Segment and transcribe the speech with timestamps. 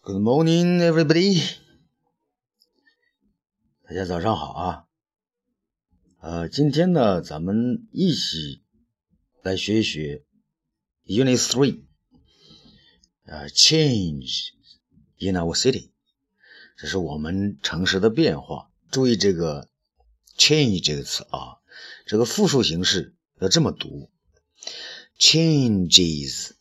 [0.00, 1.42] Good morning, everybody。
[3.82, 4.86] 大家早上好啊。
[6.20, 8.62] 呃，今天呢，咱们一起
[9.42, 10.24] 来学一学
[11.04, 11.82] Unit Three。
[13.24, 14.52] 呃，Change
[15.18, 15.90] in our city，
[16.78, 18.70] 这是我们城市的变化。
[18.90, 19.68] 注意这个
[20.38, 21.58] change 这个词啊，
[22.06, 24.10] 这个复数形式要这么读
[25.18, 26.52] ：changes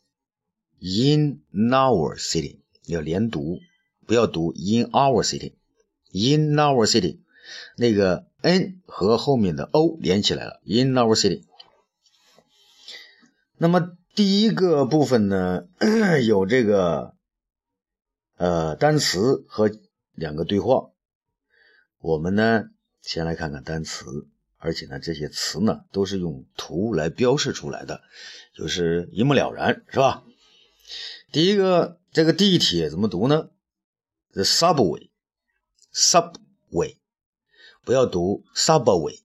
[0.79, 2.61] in our city。
[2.87, 3.59] 要连读，
[4.05, 7.19] 不要读 in our city，in our city，
[7.75, 11.43] 那个 n 和后面的 o 连起来了，in our city。
[13.57, 15.67] 那么第一个部分呢，
[16.25, 17.13] 有这个
[18.37, 19.69] 呃单词和
[20.13, 20.91] 两个对话。
[21.99, 22.69] 我们呢
[23.01, 24.27] 先来看看单词，
[24.57, 28.01] 而且呢这些词呢都是用图来标示出来的，
[28.55, 30.23] 就是一目了然，是吧？
[31.33, 31.99] 第一个。
[32.17, 33.51] 这个地铁怎么读呢
[34.33, 36.97] ？The subway，subway，
[37.85, 39.19] 不要读 subway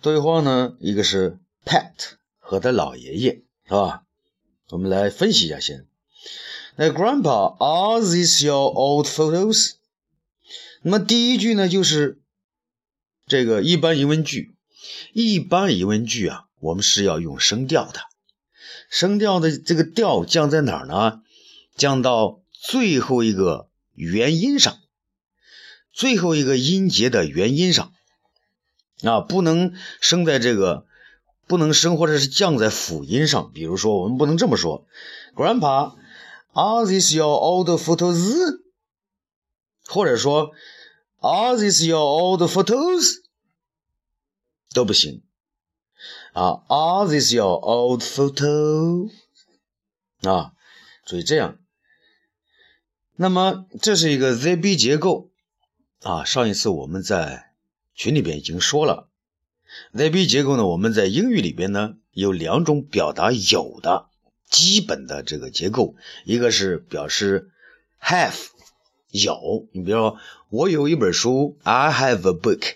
[0.03, 4.05] 对话呢一个是 Pat 和他老爷爷，是吧？
[4.71, 5.87] 我们来分析一下先。
[6.75, 9.75] 那 Grandpa, are these your old photos？
[10.83, 12.21] 那么第一句呢就是
[13.27, 14.57] 这个一般疑问句，
[15.13, 18.01] 一般疑问句啊，我们是要用声调的。
[18.89, 21.23] 声调的这个调降在哪儿呢？
[21.77, 24.79] 降到最后一个元音上，
[25.93, 27.93] 最后一个音节的元音上
[29.03, 30.87] 啊，不能升在这个，
[31.49, 33.51] 不能升或者是降在辅音上。
[33.53, 34.87] 比如说，我们不能这么说
[35.35, 38.61] ：“Grandpa，are these your old photos？”
[39.87, 40.53] 或者说
[41.19, 43.17] ：“Are these your old photos？”
[44.73, 45.24] 都不行。
[46.35, 49.09] 啊，Are these your old photo？
[50.23, 50.53] 啊，
[51.07, 51.59] 所以这样。
[53.15, 55.31] 那么这是一个 ZB 结构
[56.03, 56.25] 啊。
[56.25, 57.53] 上一次我们在
[57.95, 59.09] 群里边已经说了
[59.93, 64.09] ，ZB 结构呢，我们在英语里边呢有两种表达有的
[64.51, 65.95] 基本的这个结构，
[66.25, 67.53] 一个是表示
[68.03, 68.49] have
[69.11, 72.75] 有，你比如说我有一本书，I have a book。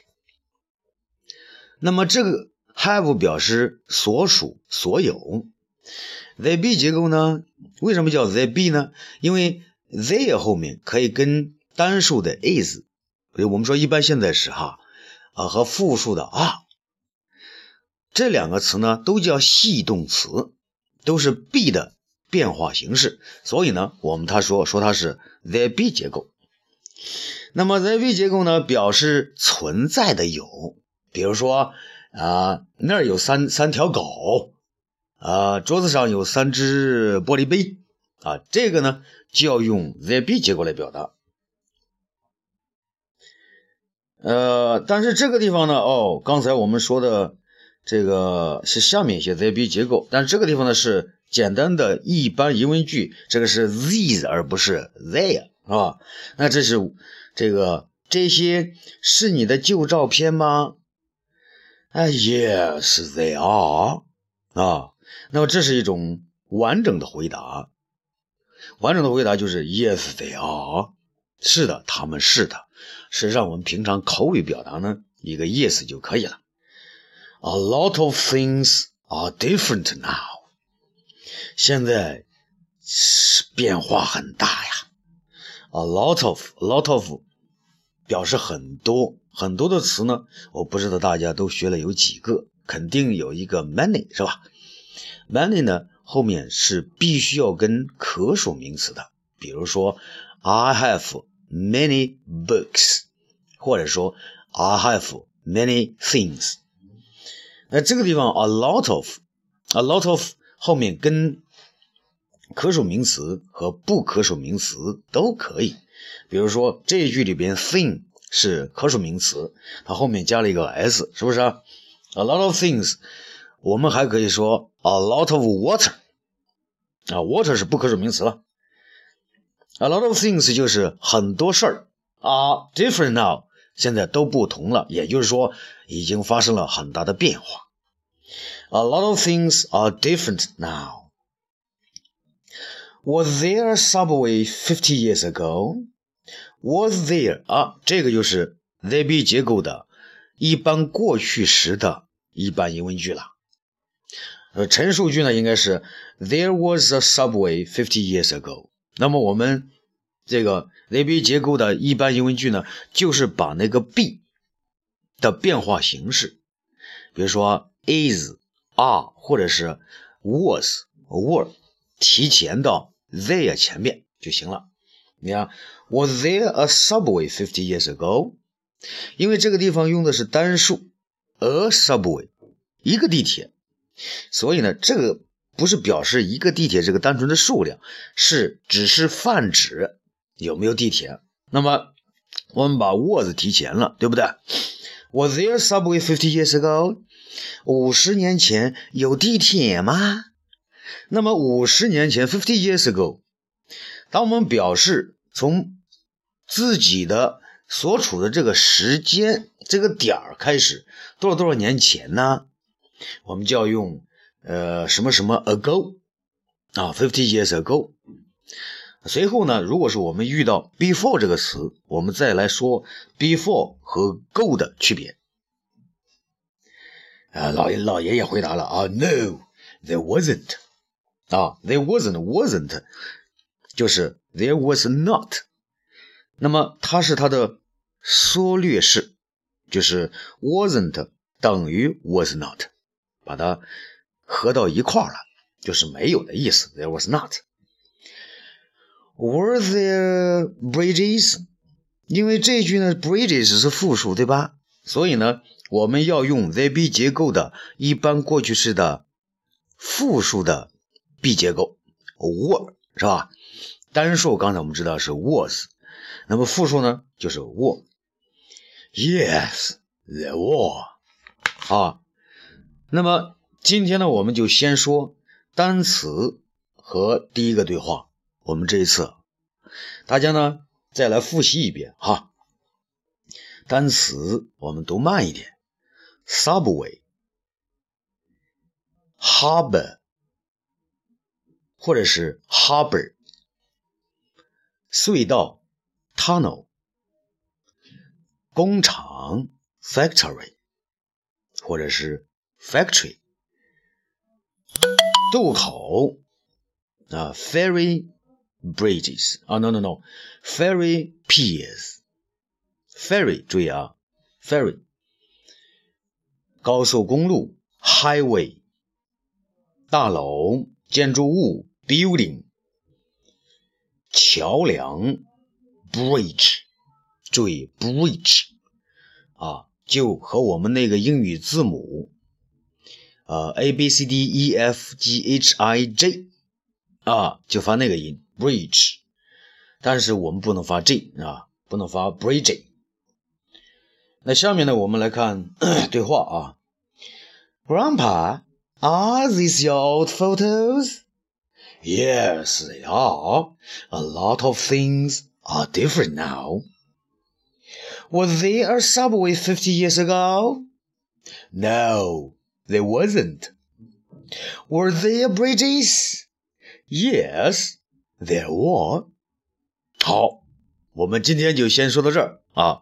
[1.81, 2.51] 那么这个。
[2.79, 5.47] Have 表示所属、所有。
[6.39, 7.43] they be 结构呢？
[7.81, 8.93] 为什么叫 they be 呢？
[9.21, 12.83] 因为 they 后面可以跟单数的 is，
[13.33, 14.79] 我们说一般现在时哈
[15.33, 16.59] 啊和复数的啊
[18.15, 20.53] 这两个词呢都叫系动词，
[21.05, 21.95] 都是 be 的
[22.31, 23.19] 变化形式。
[23.43, 26.31] 所以呢，我们他说说它是 they be 结构。
[27.53, 30.77] 那么 they be 结构呢，表示存在的有，
[31.11, 31.73] 比如说。
[32.11, 34.53] 啊，那儿有三三条狗，
[35.19, 37.77] 啊，桌子上有三只玻璃杯
[38.23, 41.11] 啊，这个呢就要用 there be 结构来表达。
[44.21, 47.37] 呃，但是这个地方呢，哦，刚才我们说的
[47.85, 55.99] 这个是下面一些 there be 结构，但是这个地方呢是简单的一般疑问句，这个是 these 而不是 there，是吧？
[56.37, 56.79] 那这是
[57.37, 58.73] 这个这些
[59.03, 60.75] 是你的旧照片吗？
[61.91, 64.03] 哎，Yes, they are
[64.53, 64.91] 啊。
[65.31, 67.71] 那么这是一种完整的回答，
[68.79, 70.93] 完整的回答就是 Yes, they are。
[71.41, 72.67] 是的，他们是的。
[73.11, 76.41] 实际上，我们平常口语表达呢，一个 yes 就可以了。
[77.41, 80.51] A lot of things are different now。
[81.57, 82.25] 现在
[82.83, 84.73] 是变化很大呀。
[85.71, 87.21] A lot of, lot of
[88.09, 94.41] 表示很多很多的词呢，我不知道大家都学了有几个，肯定有一个 many 是吧
[95.31, 99.97] ？many 呢后面是必须要跟可数名词的，比如说
[100.41, 101.23] I have。
[101.51, 103.05] many books，
[103.57, 104.15] 或者说
[104.51, 106.57] I have many things。
[107.71, 111.41] 那这个地方 a lot of，a lot of 后面跟
[112.55, 115.77] 可数名词和不可数名词都可以。
[116.29, 119.53] 比如说这一句里边 thing 是可数名词，
[119.85, 121.63] 它后面加了一个 s，是不是啊
[122.15, 122.97] ？a lot of things，
[123.61, 125.93] 我们还可以说 a lot of water，
[127.07, 128.41] 啊，water 是不可数名词了。
[129.79, 131.87] A lot of things 就是很多事儿
[132.21, 135.53] ，are different now，现在都不同了，也就是说
[135.87, 137.69] 已经发生了很大的变化。
[138.71, 141.08] A lot of things are different now.
[143.05, 145.85] Was there a subway fifty years ago?
[146.61, 149.87] Was there 啊，这个就是 there be 结构的
[150.37, 153.33] 一般过去时的一般疑问句了。
[154.53, 155.83] 呃，陈述句呢应该是
[156.19, 158.69] There was a subway fifty years ago.
[158.97, 159.71] 那么我们
[160.27, 164.19] 这个 there be 结构的一般疑问句呢，就是把那个 be
[165.21, 166.39] 的变化形式，
[167.15, 168.33] 比如说 is、
[168.75, 169.79] are 或者是
[170.23, 171.49] was、were
[171.99, 174.69] 提前到 there 前面就行了。
[175.21, 175.49] 你看
[175.89, 178.35] ，Was there a subway fifty years ago？
[179.17, 180.89] 因为这个地方用的是单数
[181.39, 182.29] ，a subway
[182.83, 183.51] 一个地铁，
[184.31, 185.21] 所以呢，这个。
[185.57, 187.81] 不是表示一个地铁这个单纯的数量，
[188.15, 189.97] 是只是泛指
[190.37, 191.19] 有没有地铁。
[191.51, 191.89] 那么
[192.55, 194.25] 我们把 was 提前了，对不对
[195.11, 197.03] ？Was there subway fifty years ago？
[197.65, 200.27] 五十年前有地铁吗？
[201.09, 203.21] 那么五十年前 fifty years ago，
[204.11, 205.77] 当我们表示从
[206.47, 210.87] 自己的所处的这个时间这个点儿开始，
[211.19, 212.47] 多少多少年前呢？
[213.25, 214.03] 我们就要用。
[214.41, 215.97] 呃，什么什么 ago
[216.73, 217.91] 啊，fifty years ago。
[219.05, 222.85] 随后呢，如果是我们遇到 before 这个词，我们再来说
[223.19, 225.19] before 和 go 的区别。
[227.33, 230.55] 啊，老爷老爷爷回答了啊，No，there wasn't。
[231.29, 232.83] 啊，there wasn't，wasn't
[233.75, 235.37] 就是 there was not。
[236.37, 237.59] 那么它是它的
[238.03, 239.15] 缩略式，
[239.71, 241.11] 就是 wasn't
[241.41, 242.65] 等于 was not，
[243.25, 243.61] 把它。
[244.31, 245.17] 合到一块儿了，
[245.63, 246.69] 就是没有的意思。
[246.77, 247.37] There was not.
[249.17, 251.47] Were there bridges？
[252.07, 254.57] 因为这句呢，bridges 是复数，对吧？
[254.85, 259.07] 所以呢，我们要用 there be 结构的一般过去式的
[259.79, 260.71] 复数的
[261.21, 261.77] B 结构
[262.19, 263.31] ，were 是吧？
[263.93, 265.67] 单数刚才我们知道是 was，
[266.27, 267.85] 那么复数呢就是 were。
[268.93, 270.87] Yes, there were.
[271.75, 272.01] 啊，
[272.91, 273.35] 那么。
[273.61, 275.17] 今天呢，我们就先说
[275.55, 276.41] 单词
[276.77, 278.09] 和第一个对话。
[278.45, 279.13] 我们这一次，
[280.07, 280.61] 大家呢
[280.93, 282.31] 再来复习一遍哈。
[283.67, 285.59] 单词我们读慢一点
[286.27, 287.01] ：subway、
[289.19, 289.99] harbor，
[291.78, 293.14] 或者是 harbor；
[294.92, 295.62] 隧道
[296.16, 296.68] tunnel；
[298.54, 299.50] 工厂
[299.82, 300.56] factory，
[301.62, 302.26] 或者是
[302.60, 303.20] factory。
[305.32, 306.18] 渡口
[307.10, 308.10] 啊，ferry
[308.62, 313.96] bridges 啊，no no no，ferry piers，ferry 注意啊，
[314.42, 314.80] ferry
[316.62, 318.62] 高速公路 highway
[319.90, 322.43] 大楼建筑物 building
[324.11, 325.19] 桥梁
[325.91, 326.59] bridge
[327.31, 328.51] 注意 bridge
[329.35, 332.13] 啊，就和我们那个英语字母。
[333.27, 336.29] 呃 a b c d e f g h i j
[337.05, 339.01] 啊，就发那个音 bridge，
[339.83, 342.63] 但是我们不能发 j 啊，不能发 bridge。
[344.23, 345.51] 那下面呢，我们来看
[345.91, 346.57] 对话啊。
[347.67, 348.41] Grandpa,
[348.81, 351.03] are these your old photos?
[351.82, 353.54] Yes, they are.
[353.92, 356.62] A lot of things are different now.
[358.10, 360.64] Was there a subway 50 years ago?
[361.52, 362.36] No,
[362.68, 363.52] there wasn't.
[364.70, 366.28] Were there bridges?
[366.88, 367.78] Yes,
[368.20, 369.06] there were.
[370.02, 370.44] 好，
[370.94, 372.82] 我们今天就先说到这儿啊。